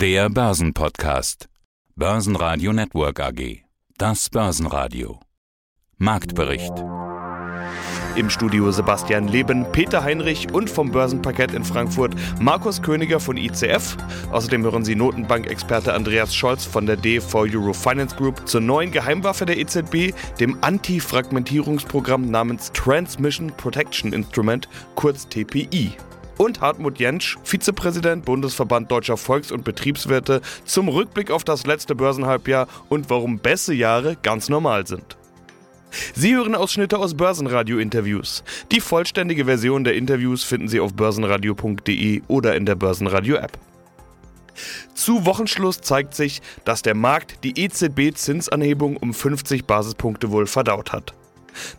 Der 0.00 0.30
Börsenpodcast. 0.30 1.50
Börsenradio 1.94 2.72
Network 2.72 3.20
AG. 3.20 3.64
Das 3.98 4.30
Börsenradio. 4.30 5.20
Marktbericht. 5.98 6.72
Im 8.16 8.30
Studio 8.30 8.70
Sebastian 8.70 9.28
Leben, 9.28 9.70
Peter 9.72 10.02
Heinrich 10.02 10.50
und 10.54 10.70
vom 10.70 10.90
Börsenparkett 10.90 11.52
in 11.52 11.66
Frankfurt 11.66 12.14
Markus 12.40 12.80
Königer 12.80 13.20
von 13.20 13.36
ICF. 13.36 13.98
Außerdem 14.32 14.62
hören 14.62 14.86
Sie 14.86 14.94
Notenbankexperte 14.94 15.92
Andreas 15.92 16.34
Scholz 16.34 16.64
von 16.64 16.86
der 16.86 16.96
DV 16.96 17.34
Euro 17.40 17.74
Finance 17.74 18.16
Group 18.16 18.48
zur 18.48 18.62
neuen 18.62 18.92
Geheimwaffe 18.92 19.44
der 19.44 19.58
EZB, 19.58 20.14
dem 20.40 20.56
Anti-Fragmentierungsprogramm 20.62 22.30
namens 22.30 22.72
Transmission 22.72 23.52
Protection 23.54 24.14
Instrument, 24.14 24.66
kurz 24.94 25.28
TPI 25.28 25.92
und 26.40 26.62
Hartmut 26.62 26.98
Jentsch, 26.98 27.36
Vizepräsident 27.44 28.24
Bundesverband 28.24 28.90
Deutscher 28.90 29.18
Volks- 29.18 29.52
und 29.52 29.62
Betriebswirte, 29.62 30.40
zum 30.64 30.88
Rückblick 30.88 31.30
auf 31.30 31.44
das 31.44 31.66
letzte 31.66 31.94
Börsenhalbjahr 31.94 32.66
und 32.88 33.10
warum 33.10 33.40
Bässe-Jahre 33.40 34.16
ganz 34.22 34.48
normal 34.48 34.86
sind. 34.86 35.18
Sie 36.14 36.34
hören 36.34 36.54
Ausschnitte 36.54 36.96
aus 36.96 37.14
Börsenradio-Interviews. 37.14 38.42
Die 38.72 38.80
vollständige 38.80 39.44
Version 39.44 39.84
der 39.84 39.96
Interviews 39.96 40.42
finden 40.42 40.68
Sie 40.68 40.80
auf 40.80 40.94
börsenradio.de 40.94 42.22
oder 42.26 42.56
in 42.56 42.64
der 42.64 42.74
Börsenradio-App. 42.74 43.58
Zu 44.94 45.26
Wochenschluss 45.26 45.82
zeigt 45.82 46.14
sich, 46.14 46.40
dass 46.64 46.80
der 46.80 46.94
Markt 46.94 47.44
die 47.44 47.60
EZB-Zinsanhebung 47.60 48.96
um 48.96 49.12
50 49.12 49.66
Basispunkte 49.66 50.30
wohl 50.30 50.46
verdaut 50.46 50.92
hat. 50.92 51.12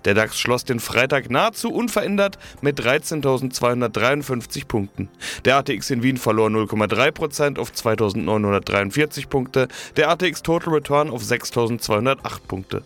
Der 0.05 0.13
DAX 0.13 0.39
schloss 0.39 0.65
den 0.65 0.79
Freitag 0.79 1.29
nahezu 1.29 1.71
unverändert 1.71 2.37
mit 2.61 2.79
13.253 2.79 4.65
Punkten. 4.65 5.09
Der 5.45 5.57
ATX 5.57 5.89
in 5.89 6.03
Wien 6.03 6.17
verlor 6.17 6.49
0,3% 6.49 7.59
auf 7.59 7.71
2.943 7.71 9.27
Punkte, 9.27 9.67
der 9.95 10.09
ATX 10.09 10.41
Total 10.41 10.73
Return 10.73 11.09
auf 11.09 11.23
6.208 11.23 12.17
Punkte. 12.47 12.83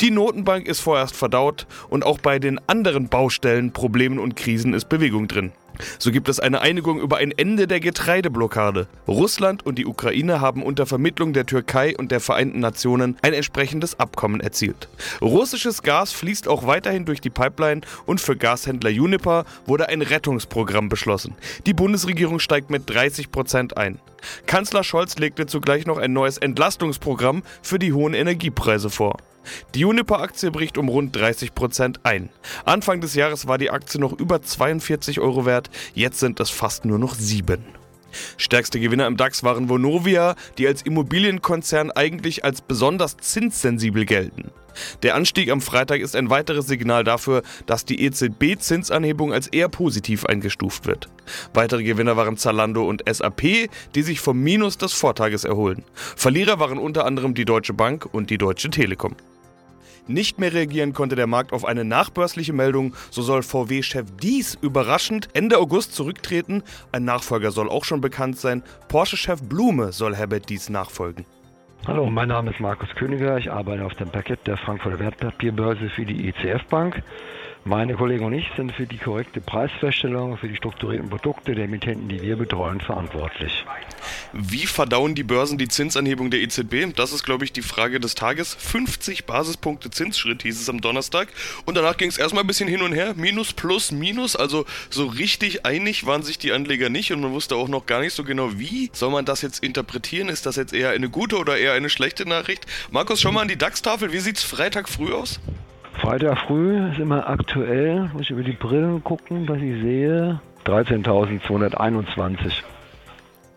Die 0.00 0.10
Notenbank 0.10 0.66
ist 0.66 0.80
vorerst 0.80 1.16
verdaut 1.16 1.66
und 1.88 2.04
auch 2.04 2.18
bei 2.18 2.38
den 2.38 2.58
anderen 2.66 3.08
Baustellen, 3.08 3.72
Problemen 3.72 4.18
und 4.18 4.36
Krisen 4.36 4.72
ist 4.72 4.88
Bewegung 4.88 5.28
drin. 5.28 5.52
So 5.98 6.10
gibt 6.10 6.28
es 6.28 6.40
eine 6.40 6.60
Einigung 6.60 7.00
über 7.00 7.18
ein 7.18 7.32
Ende 7.32 7.66
der 7.66 7.80
Getreideblockade. 7.80 8.86
Russland 9.08 9.64
und 9.64 9.78
die 9.78 9.86
Ukraine 9.86 10.40
haben 10.40 10.62
unter 10.62 10.86
Vermittlung 10.86 11.32
der 11.32 11.46
Türkei 11.46 11.96
und 11.96 12.10
der 12.10 12.20
Vereinten 12.20 12.60
Nationen 12.60 13.16
ein 13.22 13.32
entsprechendes 13.32 13.98
Abkommen 13.98 14.40
erzielt. 14.40 14.88
Russisches 15.20 15.82
Gas 15.82 16.12
fließt 16.12 16.48
auch 16.48 16.66
weiterhin 16.66 17.04
durch 17.04 17.20
die 17.20 17.30
Pipeline 17.30 17.82
und 18.06 18.20
für 18.20 18.36
Gashändler 18.36 18.90
Uniper 18.90 19.44
wurde 19.66 19.88
ein 19.88 20.02
Rettungsprogramm 20.02 20.88
beschlossen. 20.88 21.34
Die 21.66 21.74
Bundesregierung 21.74 22.38
steigt 22.38 22.70
mit 22.70 22.88
30 22.88 23.30
Prozent 23.30 23.76
ein. 23.76 23.98
Kanzler 24.46 24.84
Scholz 24.84 25.16
legte 25.18 25.46
zugleich 25.46 25.86
noch 25.86 25.98
ein 25.98 26.12
neues 26.12 26.38
Entlastungsprogramm 26.38 27.42
für 27.62 27.78
die 27.78 27.92
hohen 27.92 28.14
Energiepreise 28.14 28.90
vor. 28.90 29.16
Die 29.74 29.80
Juniper-Aktie 29.80 30.50
bricht 30.50 30.78
um 30.78 30.88
rund 30.88 31.14
30 31.16 31.54
Prozent 31.54 32.00
ein. 32.04 32.30
Anfang 32.64 33.00
des 33.00 33.14
Jahres 33.14 33.46
war 33.46 33.58
die 33.58 33.70
Aktie 33.70 34.00
noch 34.00 34.12
über 34.12 34.42
42 34.42 35.20
Euro 35.20 35.46
wert, 35.46 35.70
jetzt 35.94 36.20
sind 36.20 36.40
es 36.40 36.50
fast 36.50 36.84
nur 36.84 36.98
noch 36.98 37.14
7. 37.14 37.64
Stärkste 38.36 38.80
Gewinner 38.80 39.06
im 39.06 39.16
DAX 39.16 39.44
waren 39.44 39.68
Vonovia, 39.68 40.34
die 40.58 40.66
als 40.66 40.82
Immobilienkonzern 40.82 41.90
eigentlich 41.90 42.44
als 42.44 42.60
besonders 42.60 43.16
zinssensibel 43.16 44.04
gelten. 44.04 44.50
Der 45.02 45.14
Anstieg 45.14 45.50
am 45.50 45.60
Freitag 45.60 46.00
ist 46.00 46.14
ein 46.14 46.30
weiteres 46.30 46.66
Signal 46.66 47.04
dafür, 47.04 47.42
dass 47.66 47.84
die 47.84 48.02
EZB-Zinsanhebung 48.04 49.32
als 49.32 49.48
eher 49.48 49.68
positiv 49.68 50.26
eingestuft 50.26 50.86
wird. 50.86 51.08
Weitere 51.52 51.82
Gewinner 51.82 52.16
waren 52.16 52.36
Zalando 52.36 52.88
und 52.88 53.02
SAP, 53.10 53.68
die 53.94 54.02
sich 54.02 54.20
vom 54.20 54.40
Minus 54.40 54.78
des 54.78 54.92
Vortages 54.92 55.44
erholen. 55.44 55.84
Verlierer 55.94 56.60
waren 56.60 56.78
unter 56.78 57.04
anderem 57.04 57.34
die 57.34 57.44
Deutsche 57.44 57.74
Bank 57.74 58.08
und 58.12 58.30
die 58.30 58.38
Deutsche 58.38 58.70
Telekom. 58.70 59.16
Nicht 60.06 60.38
mehr 60.38 60.52
reagieren 60.52 60.92
konnte 60.92 61.16
der 61.16 61.26
Markt 61.26 61.52
auf 61.52 61.64
eine 61.64 61.84
nachbörsliche 61.84 62.52
Meldung, 62.52 62.94
so 63.10 63.22
soll 63.22 63.42
VW-Chef 63.42 64.06
Dies 64.20 64.58
überraschend 64.60 65.28
Ende 65.34 65.58
August 65.58 65.94
zurücktreten. 65.94 66.62
Ein 66.92 67.04
Nachfolger 67.04 67.50
soll 67.50 67.68
auch 67.68 67.84
schon 67.84 68.00
bekannt 68.00 68.38
sein. 68.38 68.62
Porsche-Chef 68.88 69.42
Blume 69.42 69.92
soll 69.92 70.16
Herbert 70.16 70.48
Dies 70.48 70.68
nachfolgen. 70.68 71.24
Hallo, 71.86 72.10
mein 72.10 72.28
Name 72.28 72.50
ist 72.50 72.60
Markus 72.60 72.88
Königer. 72.94 73.38
Ich 73.38 73.50
arbeite 73.50 73.84
auf 73.84 73.94
dem 73.94 74.10
Parkett 74.10 74.46
der 74.46 74.58
Frankfurter 74.58 74.98
Wertpapierbörse 74.98 75.88
für 75.90 76.04
die 76.04 76.28
ICF 76.28 76.64
Bank. 76.68 77.02
Meine 77.64 77.94
Kollegen 77.94 78.24
und 78.24 78.32
ich 78.32 78.46
sind 78.56 78.72
für 78.72 78.86
die 78.86 78.96
korrekte 78.96 79.42
Preisfeststellung 79.42 80.38
für 80.38 80.48
die 80.48 80.56
strukturierten 80.56 81.10
Produkte 81.10 81.54
der 81.54 81.66
Emittenten, 81.66 82.08
die 82.08 82.22
wir 82.22 82.36
betreuen, 82.36 82.80
verantwortlich. 82.80 83.66
Wie 84.32 84.66
verdauen 84.66 85.14
die 85.14 85.22
Börsen 85.22 85.58
die 85.58 85.68
Zinsanhebung 85.68 86.30
der 86.30 86.40
EZB? 86.40 86.94
Das 86.96 87.12
ist, 87.12 87.22
glaube 87.22 87.44
ich, 87.44 87.52
die 87.52 87.60
Frage 87.60 88.00
des 88.00 88.14
Tages. 88.14 88.54
50 88.54 89.26
Basispunkte 89.26 89.90
Zinsschritt 89.90 90.42
hieß 90.42 90.58
es 90.58 90.70
am 90.70 90.80
Donnerstag. 90.80 91.28
Und 91.66 91.76
danach 91.76 91.98
ging 91.98 92.08
es 92.08 92.16
erstmal 92.16 92.44
ein 92.44 92.46
bisschen 92.46 92.68
hin 92.68 92.80
und 92.80 92.94
her. 92.94 93.12
Minus, 93.14 93.52
plus, 93.52 93.92
minus. 93.92 94.36
Also 94.36 94.64
so 94.88 95.06
richtig 95.06 95.66
einig 95.66 96.06
waren 96.06 96.22
sich 96.22 96.38
die 96.38 96.52
Anleger 96.52 96.88
nicht 96.88 97.12
und 97.12 97.20
man 97.20 97.32
wusste 97.32 97.56
auch 97.56 97.68
noch 97.68 97.84
gar 97.84 98.00
nicht 98.00 98.14
so 98.14 98.24
genau, 98.24 98.58
wie 98.58 98.88
soll 98.94 99.10
man 99.10 99.26
das 99.26 99.42
jetzt 99.42 99.62
interpretieren. 99.62 100.30
Ist 100.30 100.46
das 100.46 100.56
jetzt 100.56 100.72
eher 100.72 100.90
eine 100.90 101.10
gute 101.10 101.36
oder 101.36 101.58
eher 101.58 101.74
eine 101.74 101.90
schlechte 101.90 102.26
Nachricht? 102.26 102.66
Markus, 102.90 103.20
schau 103.20 103.32
mal 103.32 103.42
an 103.42 103.48
die 103.48 103.58
DAX-Tafel. 103.58 104.12
Wie 104.12 104.20
sieht 104.20 104.38
es 104.38 104.44
Freitag 104.44 104.88
früh 104.88 105.12
aus? 105.12 105.40
Freitag 106.00 106.38
früh 106.46 106.90
ist 106.90 106.98
immer 106.98 107.28
aktuell, 107.28 108.08
muss 108.14 108.22
ich 108.22 108.30
über 108.30 108.42
die 108.42 108.52
Brillen 108.52 109.04
gucken, 109.04 109.46
was 109.46 109.58
ich 109.58 109.82
sehe. 109.82 110.40
13.221. 110.64 112.62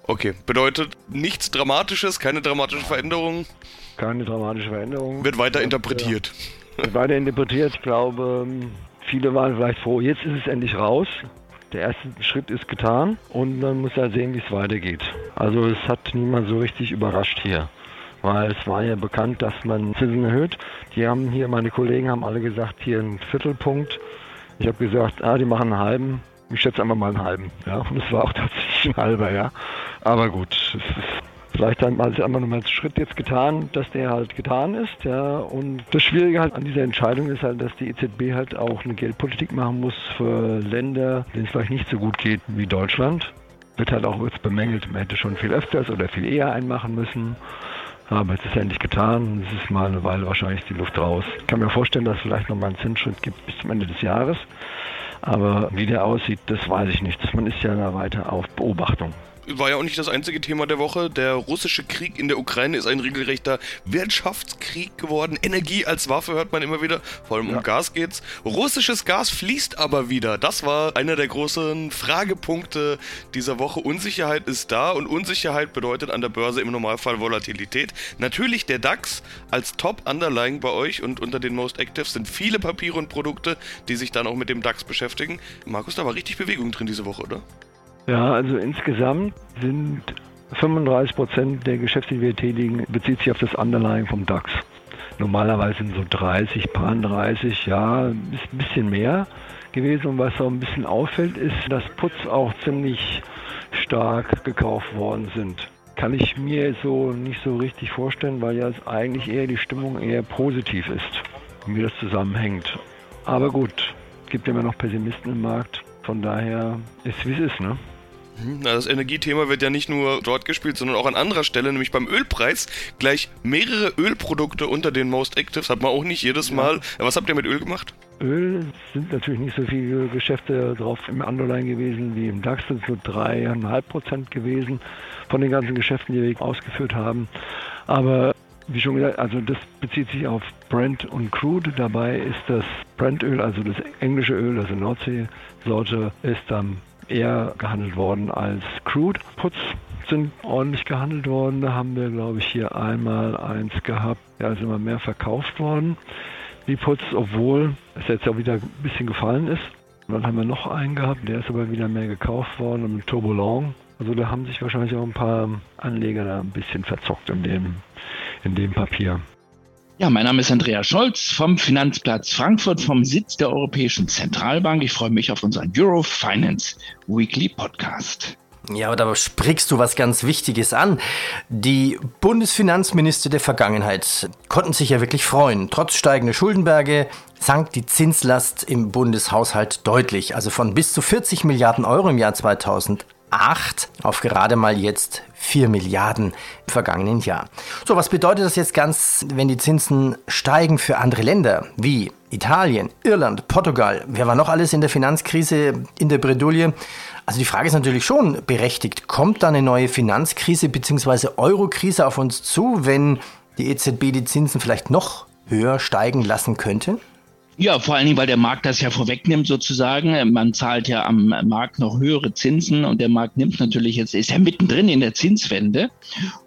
Okay, 0.07 0.33
bedeutet 0.45 0.89
nichts 1.07 1.51
Dramatisches, 1.51 2.19
keine 2.19 2.41
dramatische 2.41 2.83
Veränderung? 2.85 3.45
Keine 3.95 4.25
dramatische 4.25 4.67
Veränderung. 4.67 5.23
Wird 5.23 5.37
weiter 5.37 5.61
interpretiert. 5.61 6.33
Wird 6.75 6.93
weiter 6.93 7.15
interpretiert. 7.15 7.75
Ich 7.75 7.81
glaube, 7.81 8.45
viele 9.09 9.33
waren 9.33 9.55
vielleicht 9.55 9.79
froh, 9.79 10.01
jetzt 10.01 10.23
ist 10.23 10.41
es 10.41 10.47
endlich 10.47 10.75
raus. 10.75 11.07
Der 11.71 11.79
erste 11.81 12.09
Schritt 12.19 12.51
ist 12.51 12.67
getan 12.67 13.17
und 13.29 13.61
man 13.61 13.79
muss 13.79 13.95
ja 13.95 14.09
sehen, 14.09 14.33
wie 14.33 14.41
es 14.45 14.51
weitergeht. 14.51 15.01
Also 15.35 15.65
es 15.65 15.77
hat 15.87 16.13
niemand 16.13 16.49
so 16.49 16.59
richtig 16.59 16.91
überrascht 16.91 17.39
hier 17.41 17.69
weil 18.23 18.51
es 18.51 18.67
war 18.67 18.83
ja 18.83 18.95
bekannt, 18.95 19.41
dass 19.43 19.53
man 19.63 19.93
Zinsen 19.95 20.25
erhöht. 20.25 20.57
Die 20.95 21.07
haben 21.07 21.29
hier, 21.29 21.47
meine 21.47 21.69
Kollegen 21.69 22.09
haben 22.09 22.23
alle 22.23 22.39
gesagt, 22.39 22.77
hier 22.79 22.99
ein 22.99 23.19
Viertelpunkt. 23.29 23.99
Ich 24.57 24.67
habe 24.67 24.83
gesagt, 24.83 25.23
ah, 25.23 25.37
die 25.37 25.45
machen 25.45 25.73
einen 25.73 25.79
halben. 25.79 26.21
Ich 26.49 26.61
schätze 26.61 26.81
einfach 26.81 26.95
mal 26.95 27.09
einen 27.09 27.23
halben. 27.23 27.51
Ja, 27.65 27.77
und 27.77 28.01
es 28.01 28.11
war 28.11 28.23
auch 28.23 28.33
tatsächlich 28.33 28.95
ein 28.97 29.03
halber, 29.03 29.31
ja. 29.31 29.51
Aber 30.01 30.29
gut, 30.29 30.51
es 30.51 30.75
ist 30.75 31.23
vielleicht 31.53 31.81
haben 31.81 31.97
sie 31.97 32.23
einfach 32.23 32.39
nochmal 32.39 32.59
einen 32.59 32.67
Schritt 32.67 32.97
jetzt 32.97 33.15
getan, 33.15 33.69
dass 33.73 33.89
der 33.91 34.09
halt 34.09 34.35
getan 34.35 34.75
ist, 34.75 35.03
ja. 35.03 35.37
Und 35.37 35.83
das 35.91 36.03
Schwierige 36.03 36.39
halt 36.39 36.53
an 36.53 36.63
dieser 36.63 36.81
Entscheidung 36.81 37.29
ist 37.29 37.43
halt, 37.43 37.61
dass 37.61 37.75
die 37.75 37.89
EZB 37.89 38.33
halt 38.33 38.55
auch 38.55 38.83
eine 38.83 38.93
Geldpolitik 38.93 39.51
machen 39.51 39.79
muss 39.79 39.95
für 40.17 40.59
Länder, 40.59 41.25
denen 41.33 41.45
es 41.45 41.51
vielleicht 41.51 41.71
nicht 41.71 41.89
so 41.89 41.97
gut 41.97 42.17
geht 42.17 42.41
wie 42.47 42.67
Deutschland. 42.67 43.31
Wird 43.77 43.91
halt 43.91 44.05
auch 44.05 44.23
jetzt 44.23 44.41
bemängelt, 44.41 44.91
man 44.91 45.01
hätte 45.01 45.17
schon 45.17 45.35
viel 45.35 45.51
öfters 45.51 45.89
oder 45.89 46.07
viel 46.07 46.25
eher 46.25 46.51
einmachen 46.51 46.95
müssen. 46.95 47.35
Aber 48.09 48.33
es 48.33 48.45
ist 48.45 48.55
endlich 48.55 48.79
getan. 48.79 49.45
Es 49.47 49.63
ist 49.63 49.71
mal 49.71 49.87
eine 49.87 50.03
Weile 50.03 50.25
wahrscheinlich 50.25 50.63
die 50.65 50.73
Luft 50.73 50.97
raus. 50.97 51.23
Ich 51.37 51.47
kann 51.47 51.59
mir 51.59 51.69
vorstellen, 51.69 52.05
dass 52.05 52.17
es 52.17 52.21
vielleicht 52.21 52.49
noch 52.49 52.57
mal 52.57 52.67
einen 52.67 52.77
Zinsschritt 52.77 53.21
gibt 53.21 53.45
bis 53.45 53.57
zum 53.59 53.71
Ende 53.71 53.87
des 53.87 54.01
Jahres. 54.01 54.37
Aber 55.21 55.69
wie 55.71 55.85
der 55.85 56.03
aussieht, 56.03 56.39
das 56.47 56.67
weiß 56.69 56.89
ich 56.89 57.01
nicht. 57.01 57.33
Man 57.33 57.47
ist 57.47 57.63
ja 57.63 57.75
da 57.75 57.93
weiter 57.93 58.31
auf 58.31 58.47
Beobachtung 58.49 59.13
war 59.47 59.69
ja 59.69 59.75
auch 59.75 59.83
nicht 59.83 59.97
das 59.97 60.09
einzige 60.09 60.41
Thema 60.41 60.65
der 60.65 60.79
Woche. 60.79 61.09
Der 61.09 61.33
russische 61.33 61.83
Krieg 61.83 62.19
in 62.19 62.27
der 62.27 62.37
Ukraine 62.37 62.77
ist 62.77 62.87
ein 62.87 62.99
regelrechter 62.99 63.59
Wirtschaftskrieg 63.85 64.97
geworden. 64.97 65.37
Energie 65.41 65.85
als 65.85 66.09
Waffe 66.09 66.33
hört 66.33 66.51
man 66.51 66.61
immer 66.61 66.81
wieder. 66.81 67.01
Vor 67.27 67.37
allem 67.37 67.49
ja. 67.49 67.57
um 67.57 67.63
Gas 67.63 67.93
geht's. 67.93 68.21
Russisches 68.45 69.05
Gas 69.05 69.29
fließt 69.29 69.77
aber 69.77 70.09
wieder. 70.09 70.37
Das 70.37 70.63
war 70.63 70.95
einer 70.95 71.15
der 71.15 71.27
großen 71.27 71.91
Fragepunkte 71.91 72.99
dieser 73.33 73.59
Woche. 73.59 73.79
Unsicherheit 73.79 74.47
ist 74.47 74.71
da 74.71 74.91
und 74.91 75.07
Unsicherheit 75.07 75.73
bedeutet 75.73 76.09
an 76.11 76.21
der 76.21 76.29
Börse 76.29 76.61
im 76.61 76.71
Normalfall 76.71 77.19
Volatilität. 77.19 77.93
Natürlich 78.17 78.65
der 78.65 78.79
DAX 78.79 79.23
als 79.51 79.73
Top-Underlying 79.73 80.59
bei 80.59 80.69
euch 80.69 81.03
und 81.03 81.19
unter 81.19 81.39
den 81.39 81.55
Most 81.55 81.79
Actives 81.79 82.13
sind 82.13 82.27
viele 82.27 82.59
Papiere 82.59 82.97
und 82.97 83.09
Produkte, 83.09 83.57
die 83.87 83.95
sich 83.95 84.11
dann 84.11 84.27
auch 84.27 84.35
mit 84.35 84.49
dem 84.49 84.61
DAX 84.61 84.83
beschäftigen. 84.83 85.39
Markus, 85.65 85.95
da 85.95 86.05
war 86.05 86.15
richtig 86.15 86.37
Bewegung 86.37 86.71
drin 86.71 86.87
diese 86.87 87.05
Woche, 87.05 87.23
oder? 87.23 87.41
Ja, 88.05 88.33
also 88.33 88.57
insgesamt 88.57 89.33
sind 89.61 90.01
35 90.53 91.15
Prozent 91.15 91.65
der 91.65 91.77
Geschäfte, 91.77 92.15
die 92.15 92.21
wir 92.21 92.35
tätigen, 92.35 92.85
bezieht 92.89 93.19
sich 93.19 93.31
auf 93.31 93.39
das 93.39 93.55
Underlying 93.55 94.07
vom 94.07 94.25
DAX. 94.25 94.51
Normalerweise 95.19 95.77
sind 95.77 95.95
so 95.95 96.03
30, 96.09 96.73
paar 96.73 96.95
30, 96.95 97.65
ja, 97.65 98.07
ist 98.07 98.15
ein 98.51 98.57
bisschen 98.57 98.89
mehr 98.89 99.25
gewesen. 99.71 100.07
Und 100.07 100.17
was 100.17 100.39
auch 100.41 100.47
ein 100.47 100.59
bisschen 100.59 100.85
auffällt, 100.85 101.37
ist, 101.37 101.55
dass 101.69 101.83
Putz 101.95 102.25
auch 102.29 102.53
ziemlich 102.63 103.21
stark 103.71 104.43
gekauft 104.43 104.95
worden 104.95 105.31
sind. 105.33 105.69
Kann 105.95 106.13
ich 106.13 106.37
mir 106.37 106.75
so 106.83 107.11
nicht 107.11 107.41
so 107.43 107.55
richtig 107.55 107.91
vorstellen, 107.91 108.41
weil 108.41 108.57
ja 108.57 108.71
eigentlich 108.85 109.29
eher 109.29 109.47
die 109.47 109.57
Stimmung 109.57 110.01
eher 110.01 110.23
positiv 110.23 110.89
ist, 110.89 111.23
wie 111.67 111.81
das 111.81 111.93
zusammenhängt. 111.99 112.77
Aber 113.25 113.49
gut, 113.49 113.93
gibt 114.29 114.47
immer 114.47 114.63
noch 114.63 114.77
Pessimisten 114.77 115.31
im 115.31 115.41
Markt. 115.41 115.83
Von 116.01 116.21
daher 116.21 116.79
ist 117.05 117.25
wie 117.25 117.33
es 117.33 117.39
ist, 117.39 117.59
ne? 117.61 117.77
Hm, 118.41 118.61
das 118.63 118.87
Energiethema 118.87 119.49
wird 119.49 119.61
ja 119.61 119.69
nicht 119.69 119.89
nur 119.89 120.21
dort 120.21 120.45
gespielt, 120.45 120.77
sondern 120.77 120.97
auch 120.97 121.05
an 121.05 121.15
anderer 121.15 121.43
Stelle, 121.43 121.71
nämlich 121.71 121.91
beim 121.91 122.07
Ölpreis. 122.07 122.67
Gleich 122.99 123.29
mehrere 123.43 123.93
Ölprodukte 123.97 124.67
unter 124.67 124.91
den 124.91 125.09
Most 125.09 125.37
Actives 125.37 125.69
hat 125.69 125.81
man 125.81 125.91
auch 125.91 126.03
nicht 126.03 126.23
jedes 126.23 126.51
Mal. 126.51 126.75
Ja. 126.75 127.05
Was 127.05 127.15
habt 127.15 127.29
ihr 127.29 127.35
mit 127.35 127.45
Öl 127.45 127.59
gemacht? 127.59 127.93
Öl 128.21 128.65
sind 128.93 129.11
natürlich 129.11 129.39
nicht 129.39 129.55
so 129.55 129.63
viele 129.63 130.07
Geschäfte 130.07 130.75
drauf 130.75 130.99
im 131.07 131.21
Underline 131.21 131.65
gewesen 131.65 132.15
wie 132.15 132.29
im 132.29 132.41
DAX, 132.41 132.67
sind 132.67 132.87
nur 132.87 132.97
dreieinhalb 132.97 133.87
Prozent 133.89 134.31
gewesen 134.31 134.79
von 135.29 135.41
den 135.41 135.51
ganzen 135.51 135.75
Geschäften, 135.75 136.15
die 136.15 136.21
wir 136.21 136.41
ausgeführt 136.41 136.93
haben. 136.93 137.27
Aber 137.87 138.33
wie 138.67 138.79
schon 138.79 138.95
gesagt, 138.95 139.19
also 139.19 139.41
das 139.41 139.57
bezieht 139.81 140.09
sich 140.11 140.25
auf 140.25 140.41
Brent 140.69 141.05
und 141.05 141.31
Crude. 141.31 141.73
Dabei 141.75 142.17
ist 142.17 142.41
das 142.47 142.63
Brentöl, 142.97 143.41
also 143.41 143.61
das 143.61 143.75
englische 143.99 144.33
Öl, 144.33 144.57
also 144.59 144.73
Nordsee-Sorte, 144.73 146.11
ist 146.23 146.41
dann 146.47 146.77
eher 147.07 147.53
gehandelt 147.57 147.95
worden 147.95 148.31
als 148.31 148.63
Crude. 148.85 149.19
Putz 149.35 149.55
sind 150.09 150.31
ordentlich 150.43 150.85
gehandelt 150.85 151.27
worden. 151.27 151.61
Da 151.61 151.73
haben 151.73 151.95
wir, 151.95 152.09
glaube 152.09 152.39
ich, 152.39 152.47
hier 152.47 152.75
einmal 152.75 153.37
eins 153.37 153.73
gehabt. 153.83 154.19
Ja, 154.39 154.49
ist 154.49 154.61
immer 154.61 154.79
mehr 154.79 154.99
verkauft 154.99 155.59
worden. 155.59 155.97
Die 156.67 156.75
Putz, 156.75 157.01
obwohl 157.13 157.75
es 157.95 158.07
jetzt 158.07 158.27
auch 158.27 158.37
wieder 158.37 158.53
ein 158.53 158.71
bisschen 158.81 159.07
gefallen 159.07 159.47
ist. 159.47 159.63
dann 160.07 160.25
haben 160.25 160.37
wir 160.37 160.45
noch 160.45 160.67
einen 160.67 160.95
gehabt, 160.95 161.27
der 161.27 161.39
ist 161.39 161.49
aber 161.49 161.69
wieder 161.69 161.87
mehr 161.87 162.07
gekauft 162.07 162.59
worden, 162.59 162.85
im 162.85 163.05
Turbolong. 163.05 163.75
Also 163.99 164.13
da 164.15 164.29
haben 164.29 164.45
sich 164.45 164.61
wahrscheinlich 164.61 164.95
auch 164.95 165.03
ein 165.03 165.13
paar 165.13 165.49
Anleger 165.77 166.25
da 166.25 166.39
ein 166.39 166.51
bisschen 166.51 166.83
verzockt 166.83 167.29
in 167.29 167.43
dem, 167.43 167.75
in 168.43 168.55
dem 168.55 168.71
Papier. 168.71 169.19
Ja, 170.03 170.09
mein 170.09 170.25
Name 170.25 170.41
ist 170.41 170.51
Andreas 170.51 170.87
Scholz 170.87 171.31
vom 171.31 171.57
Finanzplatz 171.57 172.33
Frankfurt, 172.33 172.81
vom 172.81 173.05
Sitz 173.05 173.37
der 173.37 173.47
Europäischen 173.47 174.09
Zentralbank. 174.09 174.83
Ich 174.83 174.91
freue 174.91 175.11
mich 175.11 175.31
auf 175.31 175.43
unseren 175.43 175.71
Euro 175.77 176.03
Finance 176.03 176.75
Weekly 177.07 177.47
Podcast. 177.47 178.37
Ja, 178.73 178.87
aber 178.87 178.97
da 178.97 179.15
sprichst 179.15 179.71
du 179.71 179.77
was 179.77 179.95
ganz 179.95 180.25
Wichtiges 180.25 180.73
an. 180.73 180.99
Die 181.47 181.97
Bundesfinanzminister 182.19 183.29
der 183.29 183.39
Vergangenheit 183.39 184.29
konnten 184.49 184.73
sich 184.73 184.89
ja 184.89 184.99
wirklich 184.99 185.23
freuen. 185.23 185.69
Trotz 185.69 185.95
steigender 185.95 186.33
Schuldenberge 186.33 187.07
sank 187.39 187.71
die 187.71 187.85
Zinslast 187.85 188.61
im 188.63 188.91
Bundeshaushalt 188.91 189.87
deutlich. 189.87 190.35
Also 190.35 190.49
von 190.49 190.73
bis 190.73 190.91
zu 190.91 191.01
40 191.01 191.45
Milliarden 191.45 191.85
Euro 191.85 192.09
im 192.09 192.17
Jahr 192.17 192.33
2000 192.33 193.05
8 193.41 193.89
auf 194.03 194.21
gerade 194.21 194.55
mal 194.55 194.77
jetzt 194.77 195.23
4 195.33 195.69
Milliarden 195.69 196.33
im 196.67 196.71
vergangenen 196.71 197.19
Jahr. 197.19 197.49
So, 197.85 197.95
was 197.95 198.09
bedeutet 198.09 198.45
das 198.45 198.55
jetzt 198.55 198.73
ganz, 198.73 199.25
wenn 199.33 199.47
die 199.47 199.57
Zinsen 199.57 200.17
steigen 200.27 200.77
für 200.77 200.97
andere 200.97 201.21
Länder 201.21 201.65
wie 201.77 202.11
Italien, 202.29 202.89
Irland, 203.03 203.47
Portugal? 203.47 204.03
Wer 204.07 204.27
war 204.27 204.35
noch 204.35 204.49
alles 204.49 204.73
in 204.73 204.81
der 204.81 204.89
Finanzkrise 204.89 205.83
in 205.99 206.09
der 206.09 206.17
Bredouille? 206.17 206.73
Also 207.25 207.39
die 207.39 207.45
Frage 207.45 207.67
ist 207.67 207.73
natürlich 207.73 208.05
schon 208.05 208.43
berechtigt. 208.45 209.07
Kommt 209.07 209.43
da 209.43 209.49
eine 209.49 209.61
neue 209.61 209.87
Finanzkrise 209.87 210.69
bzw. 210.69 211.29
Eurokrise 211.37 212.07
auf 212.07 212.17
uns 212.17 212.43
zu, 212.43 212.85
wenn 212.85 213.19
die 213.57 213.69
EZB 213.69 214.11
die 214.11 214.25
Zinsen 214.25 214.59
vielleicht 214.59 214.89
noch 214.89 215.25
höher 215.47 215.79
steigen 215.79 216.23
lassen 216.23 216.57
könnte? 216.57 216.99
Ja, 217.55 217.77
vor 217.77 217.95
allen 217.95 218.05
Dingen, 218.07 218.17
weil 218.17 218.27
der 218.27 218.37
Markt 218.37 218.65
das 218.65 218.81
ja 218.81 218.89
vorwegnimmt 218.89 219.45
sozusagen. 219.45 220.33
Man 220.33 220.53
zahlt 220.53 220.87
ja 220.87 221.05
am 221.05 221.27
Markt 221.27 221.77
noch 221.77 221.99
höhere 221.99 222.33
Zinsen 222.33 222.83
und 222.83 222.99
der 222.99 223.09
Markt 223.09 223.37
nimmt 223.37 223.59
natürlich 223.59 223.95
jetzt, 223.97 224.15
ist 224.15 224.31
ja 224.31 224.39
mittendrin 224.39 224.89
in 224.89 225.01
der 225.01 225.13
Zinswende. 225.13 225.91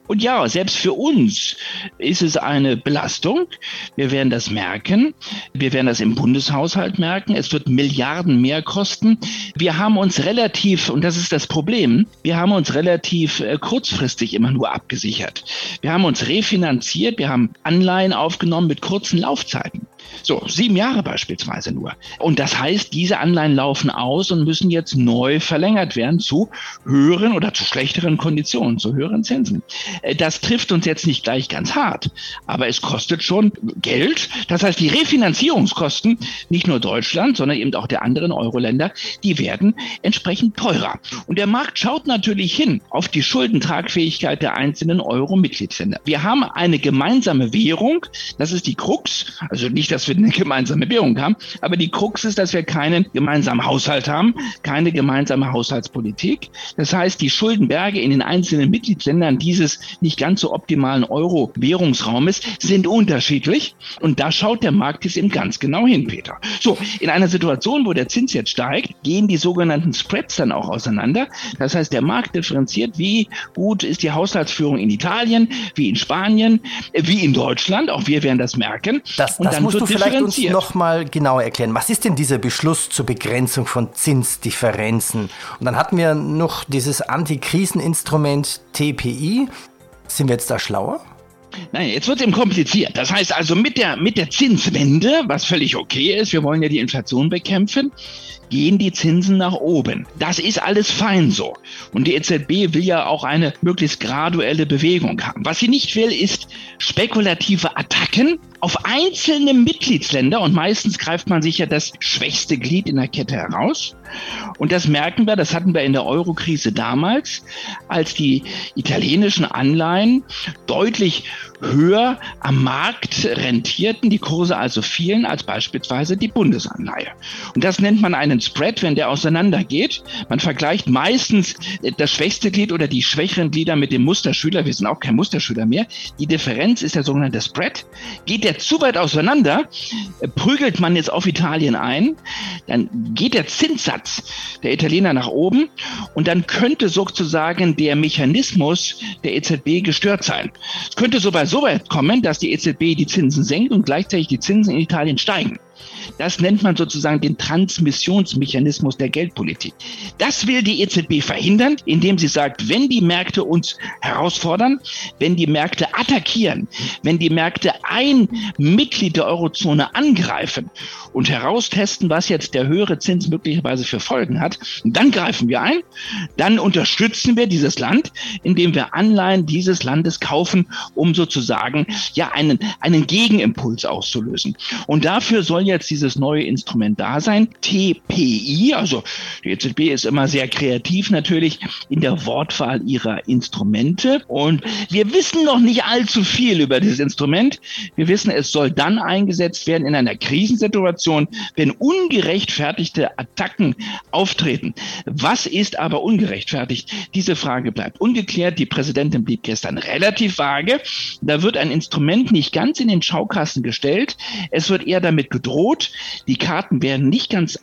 Und 0.08 0.22
ja, 0.22 0.48
selbst 0.48 0.76
für 0.76 0.92
uns 0.92 1.56
ist 1.98 2.22
es 2.22 2.36
eine 2.36 2.76
Belastung. 2.76 3.46
Wir 3.94 4.10
werden 4.10 4.30
das 4.30 4.50
merken. 4.50 5.14
Wir 5.52 5.72
werden 5.72 5.86
das 5.86 6.00
im 6.00 6.14
Bundeshaushalt 6.14 6.98
merken. 6.98 7.34
Es 7.34 7.52
wird 7.52 7.68
Milliarden 7.68 8.40
mehr 8.40 8.62
kosten. 8.62 9.18
Wir 9.54 9.78
haben 9.78 9.98
uns 9.98 10.24
relativ, 10.24 10.90
und 10.90 11.02
das 11.02 11.16
ist 11.16 11.32
das 11.32 11.46
Problem, 11.46 12.06
wir 12.22 12.36
haben 12.36 12.52
uns 12.52 12.74
relativ 12.74 13.40
äh, 13.40 13.58
kurzfristig 13.60 14.34
immer 14.34 14.50
nur 14.50 14.72
abgesichert. 14.72 15.44
Wir 15.82 15.92
haben 15.92 16.04
uns 16.04 16.28
refinanziert. 16.28 17.18
Wir 17.18 17.28
haben 17.28 17.50
Anleihen 17.62 18.12
aufgenommen 18.12 18.66
mit 18.66 18.82
kurzen 18.82 19.18
Laufzeiten. 19.18 19.86
So, 20.22 20.42
sieben 20.46 20.76
Jahre 20.76 21.02
beispielsweise 21.02 21.72
nur. 21.72 21.94
Und 22.18 22.38
das 22.38 22.58
heißt, 22.58 22.92
diese 22.92 23.18
Anleihen 23.18 23.54
laufen 23.54 23.90
aus 23.90 24.30
und 24.30 24.44
müssen 24.44 24.70
jetzt 24.70 24.96
neu 24.96 25.40
verlängert 25.40 25.96
werden 25.96 26.18
zu 26.18 26.50
höheren 26.84 27.32
oder 27.32 27.54
zu 27.54 27.64
schlechteren 27.64 28.16
Konditionen, 28.16 28.78
zu 28.78 28.94
höheren 28.94 29.24
Zinsen. 29.24 29.62
Äh, 30.02 30.14
das 30.14 30.40
trifft 30.40 30.72
uns 30.72 30.84
jetzt 30.86 31.06
nicht 31.06 31.24
gleich 31.24 31.48
ganz 31.48 31.74
hart, 31.74 32.10
aber 32.46 32.68
es 32.68 32.80
kostet 32.80 33.22
schon 33.22 33.52
Geld. 33.80 34.28
Das 34.48 34.62
heißt, 34.62 34.80
die 34.80 34.88
Refinanzierungskosten, 34.88 36.18
nicht 36.48 36.66
nur 36.66 36.80
Deutschland, 36.80 37.36
sondern 37.36 37.58
eben 37.58 37.74
auch 37.74 37.86
der 37.86 38.02
anderen 38.02 38.32
Euro-Länder, 38.32 38.92
die 39.22 39.38
werden 39.38 39.74
entsprechend 40.02 40.56
teurer. 40.56 40.98
Und 41.26 41.38
der 41.38 41.46
Markt 41.46 41.78
schaut 41.78 42.06
natürlich 42.06 42.54
hin 42.54 42.80
auf 42.90 43.08
die 43.08 43.22
Schuldentragfähigkeit 43.22 44.42
der 44.42 44.56
einzelnen 44.56 45.00
Euro-Mitgliedsländer. 45.00 46.00
Wir 46.04 46.22
haben 46.22 46.44
eine 46.44 46.78
gemeinsame 46.78 47.52
Währung, 47.52 48.06
das 48.38 48.52
ist 48.52 48.66
die 48.66 48.74
Krux, 48.74 49.38
also 49.50 49.68
nicht, 49.68 49.90
dass 49.96 50.08
wir 50.08 50.14
eine 50.14 50.28
gemeinsame 50.28 50.90
Währung 50.90 51.18
haben, 51.18 51.36
aber 51.62 51.78
die 51.78 51.90
Krux 51.90 52.24
ist, 52.26 52.36
dass 52.36 52.52
wir 52.52 52.62
keinen 52.62 53.06
gemeinsamen 53.14 53.64
Haushalt 53.64 54.08
haben, 54.08 54.34
keine 54.62 54.92
gemeinsame 54.92 55.50
Haushaltspolitik. 55.50 56.50
Das 56.76 56.92
heißt, 56.92 57.18
die 57.22 57.30
Schuldenberge 57.30 57.98
in 57.98 58.10
den 58.10 58.20
einzelnen 58.20 58.68
Mitgliedsländern 58.68 59.38
dieses 59.38 59.80
nicht 60.02 60.18
ganz 60.18 60.42
so 60.42 60.52
optimalen 60.52 61.02
Euro-Währungsraumes 61.04 62.42
sind 62.58 62.86
unterschiedlich. 62.86 63.74
Und 64.00 64.20
da 64.20 64.30
schaut 64.30 64.62
der 64.62 64.72
Markt 64.72 65.06
jetzt 65.06 65.16
eben 65.16 65.30
ganz 65.30 65.58
genau 65.58 65.86
hin, 65.86 66.06
Peter. 66.06 66.38
So, 66.60 66.76
in 67.00 67.08
einer 67.08 67.28
Situation, 67.28 67.86
wo 67.86 67.94
der 67.94 68.08
Zins 68.08 68.34
jetzt 68.34 68.50
steigt, 68.50 69.02
gehen 69.02 69.28
die 69.28 69.38
sogenannten 69.38 69.94
Spreads 69.94 70.36
dann 70.36 70.52
auch 70.52 70.68
auseinander. 70.68 71.26
Das 71.58 71.74
heißt, 71.74 71.90
der 71.90 72.02
Markt 72.02 72.36
differenziert, 72.36 72.98
wie 72.98 73.28
gut 73.54 73.82
ist 73.82 74.02
die 74.02 74.10
Haushaltsführung 74.10 74.76
in 74.76 74.90
Italien, 74.90 75.48
wie 75.74 75.88
in 75.88 75.96
Spanien, 75.96 76.60
wie 76.92 77.24
in 77.24 77.32
Deutschland. 77.32 77.88
Auch 77.88 78.06
wir 78.06 78.22
werden 78.22 78.38
das 78.38 78.58
merken. 78.58 79.00
Das, 79.16 79.38
das 79.38 79.60
musst 79.60 79.80
du 79.80 79.85
vielleicht 79.86 80.22
uns 80.22 80.38
noch 80.38 80.74
mal 80.74 81.04
genauer 81.04 81.42
erklären. 81.42 81.74
Was 81.74 81.90
ist 81.90 82.04
denn 82.04 82.16
dieser 82.16 82.38
Beschluss 82.38 82.88
zur 82.88 83.06
Begrenzung 83.06 83.66
von 83.66 83.92
Zinsdifferenzen? 83.92 85.30
Und 85.58 85.64
dann 85.64 85.76
hatten 85.76 85.96
wir 85.96 86.14
noch 86.14 86.64
dieses 86.64 87.00
Antikriseninstrument 87.02 88.60
TPI. 88.72 89.48
Sind 90.08 90.28
wir 90.28 90.34
jetzt 90.34 90.50
da 90.50 90.58
schlauer? 90.58 91.00
Nein, 91.72 91.88
jetzt 91.88 92.08
wird 92.08 92.18
es 92.18 92.24
eben 92.24 92.32
kompliziert. 92.32 92.96
Das 92.96 93.12
heißt 93.12 93.34
also 93.34 93.54
mit 93.54 93.78
der, 93.78 93.96
mit 93.96 94.16
der 94.18 94.30
Zinswende, 94.30 95.22
was 95.26 95.44
völlig 95.44 95.76
okay 95.76 96.16
ist, 96.18 96.32
wir 96.32 96.42
wollen 96.42 96.62
ja 96.62 96.68
die 96.68 96.78
Inflation 96.78 97.28
bekämpfen, 97.28 97.92
gehen 98.50 98.78
die 98.78 98.92
Zinsen 98.92 99.36
nach 99.36 99.54
oben. 99.54 100.06
Das 100.18 100.38
ist 100.38 100.62
alles 100.62 100.90
fein 100.90 101.30
so. 101.30 101.54
Und 101.92 102.06
die 102.06 102.14
EZB 102.14 102.74
will 102.74 102.84
ja 102.84 103.06
auch 103.06 103.24
eine 103.24 103.52
möglichst 103.62 104.00
graduelle 104.00 104.66
Bewegung 104.66 105.20
haben. 105.22 105.44
Was 105.44 105.58
sie 105.58 105.68
nicht 105.68 105.94
will, 105.96 106.12
ist 106.12 106.48
spekulative 106.78 107.76
Attacken 107.76 108.38
auf 108.60 108.84
einzelne 108.84 109.54
Mitgliedsländer 109.54 110.40
und 110.40 110.54
meistens 110.54 110.98
greift 110.98 111.28
man 111.28 111.42
sich 111.42 111.58
ja 111.58 111.66
das 111.66 111.92
schwächste 112.00 112.56
Glied 112.56 112.88
in 112.88 112.96
der 112.96 113.08
Kette 113.08 113.36
heraus. 113.36 113.94
Und 114.58 114.72
das 114.72 114.88
merken 114.88 115.26
wir, 115.26 115.36
das 115.36 115.54
hatten 115.54 115.74
wir 115.74 115.82
in 115.82 115.92
der 115.92 116.06
Eurokrise 116.06 116.72
damals, 116.72 117.44
als 117.88 118.14
die 118.14 118.42
italienischen 118.74 119.44
Anleihen 119.44 120.24
deutlich 120.66 121.24
höher 121.60 122.18
am 122.40 122.62
Markt 122.62 123.24
rentierten, 123.24 124.10
die 124.10 124.18
Kurse 124.18 124.56
also 124.56 124.82
fielen 124.82 125.26
als 125.26 125.42
beispielsweise 125.42 126.16
die 126.16 126.28
Bundesanleihe. 126.28 127.08
Und 127.54 127.64
das 127.64 127.78
nennt 127.80 128.00
man 128.00 128.14
einen 128.36 128.42
Spread, 128.42 128.82
wenn 128.82 128.94
der 128.94 129.08
auseinandergeht. 129.08 130.02
Man 130.28 130.40
vergleicht 130.40 130.88
meistens 130.88 131.54
das 131.96 132.10
schwächste 132.10 132.50
Glied 132.50 132.70
oder 132.70 132.86
die 132.86 133.02
schwächeren 133.02 133.50
Glieder 133.50 133.76
mit 133.76 133.92
dem 133.92 134.02
Musterschüler. 134.04 134.66
Wir 134.66 134.74
sind 134.74 134.86
auch 134.86 135.00
kein 135.00 135.16
Musterschüler 135.16 135.64
mehr. 135.64 135.86
Die 136.18 136.26
Differenz 136.26 136.82
ist 136.82 136.96
der 136.96 137.02
sogenannte 137.02 137.40
Spread. 137.40 137.86
Geht 138.26 138.44
der 138.44 138.58
zu 138.58 138.80
weit 138.82 138.98
auseinander, 138.98 139.64
prügelt 140.34 140.80
man 140.80 140.96
jetzt 140.96 141.10
auf 141.10 141.26
Italien 141.26 141.76
ein, 141.76 142.16
dann 142.66 142.90
geht 143.14 143.32
der 143.32 143.46
Zinssatz 143.46 144.22
der 144.62 144.74
Italiener 144.74 145.14
nach 145.14 145.28
oben 145.28 145.70
und 146.14 146.28
dann 146.28 146.46
könnte 146.46 146.90
sozusagen 146.90 147.76
der 147.76 147.96
Mechanismus 147.96 149.00
der 149.24 149.34
EZB 149.34 149.82
gestört 149.82 150.24
sein. 150.24 150.50
Es 150.90 150.96
könnte 150.96 151.20
sogar 151.20 151.46
so 151.46 151.62
weit 151.62 151.88
kommen, 151.88 152.20
dass 152.20 152.38
die 152.38 152.52
EZB 152.52 152.96
die 152.96 153.06
Zinsen 153.06 153.44
senkt 153.44 153.72
und 153.72 153.86
gleichzeitig 153.86 154.28
die 154.28 154.40
Zinsen 154.40 154.74
in 154.74 154.80
Italien 154.80 155.16
steigen. 155.16 155.58
Das 156.18 156.40
nennt 156.40 156.62
man 156.62 156.76
sozusagen 156.76 157.20
den 157.20 157.36
Transmissionsmechanismus 157.36 158.96
der 158.96 159.08
Geldpolitik. 159.08 159.74
Das 160.18 160.46
will 160.46 160.62
die 160.62 160.82
EZB 160.82 161.22
verhindern, 161.22 161.76
indem 161.84 162.18
sie 162.18 162.28
sagt, 162.28 162.68
wenn 162.68 162.88
die 162.88 163.00
Märkte 163.00 163.44
uns 163.44 163.76
herausfordern, 164.00 164.80
wenn 165.18 165.36
die 165.36 165.46
Märkte 165.46 165.94
attackieren, 165.94 166.68
wenn 167.02 167.18
die 167.18 167.30
Märkte 167.30 167.72
ein 167.84 168.28
Mitglied 168.58 169.16
der 169.16 169.26
Eurozone 169.26 169.94
angreifen 169.94 170.70
und 171.12 171.28
heraustesten, 171.28 172.10
was 172.10 172.28
jetzt 172.28 172.54
der 172.54 172.66
höhere 172.66 172.98
Zins 172.98 173.28
möglicherweise 173.28 173.84
für 173.84 174.00
Folgen 174.00 174.40
hat, 174.40 174.58
dann 174.84 175.10
greifen 175.10 175.48
wir 175.48 175.60
ein, 175.60 175.80
dann 176.36 176.58
unterstützen 176.58 177.36
wir 177.36 177.46
dieses 177.46 177.78
Land, 177.78 178.12
indem 178.42 178.74
wir 178.74 178.94
Anleihen 178.94 179.46
dieses 179.46 179.82
Landes 179.82 180.20
kaufen, 180.20 180.68
um 180.94 181.14
sozusagen 181.14 181.86
ja 182.14 182.32
einen, 182.32 182.58
einen 182.80 183.06
Gegenimpuls 183.06 183.84
auszulösen. 183.84 184.56
Und 184.86 185.04
dafür 185.04 185.42
soll 185.42 185.62
jetzt 185.66 185.90
dieses 185.90 186.16
neue 186.16 186.44
Instrument 186.44 186.98
da 186.98 187.20
sein. 187.20 187.48
TPI, 187.60 188.74
also 188.74 189.02
die 189.44 189.50
EZB 189.50 189.92
ist 189.92 190.04
immer 190.04 190.28
sehr 190.28 190.48
kreativ 190.48 191.10
natürlich 191.10 191.58
in 191.88 192.00
der 192.00 192.24
Wortwahl 192.26 192.80
ihrer 192.86 193.26
Instrumente. 193.28 194.22
Und 194.28 194.62
wir 194.90 195.12
wissen 195.12 195.44
noch 195.44 195.58
nicht 195.58 195.84
allzu 195.84 196.22
viel 196.22 196.60
über 196.60 196.80
dieses 196.80 197.00
Instrument. 197.00 197.60
Wir 197.96 198.08
wissen, 198.08 198.30
es 198.30 198.52
soll 198.52 198.70
dann 198.70 198.98
eingesetzt 198.98 199.66
werden 199.66 199.86
in 199.86 199.94
einer 199.94 200.14
Krisensituation, 200.14 201.28
wenn 201.56 201.72
ungerechtfertigte 201.72 203.18
Attacken 203.18 203.74
auftreten. 204.10 204.74
Was 205.04 205.46
ist 205.46 205.78
aber 205.78 206.02
ungerechtfertigt? 206.02 206.92
Diese 207.14 207.36
Frage 207.36 207.72
bleibt 207.72 208.00
ungeklärt. 208.00 208.58
Die 208.58 208.66
Präsidentin 208.66 209.24
blieb 209.24 209.42
gestern 209.42 209.78
relativ 209.78 210.38
vage. 210.38 210.80
Da 211.22 211.42
wird 211.42 211.56
ein 211.56 211.70
Instrument 211.70 212.30
nicht 212.32 212.52
ganz 212.52 212.80
in 212.80 212.88
den 212.88 213.02
Schaukasten 213.02 213.62
gestellt. 213.62 214.16
Es 214.50 214.70
wird 214.70 214.86
eher 214.86 215.00
damit 215.00 215.30
gedroht. 215.30 215.55
Die 216.26 216.36
Karten 216.36 216.82
werden 216.82 217.08
nicht 217.08 217.30
ganz 217.30 217.58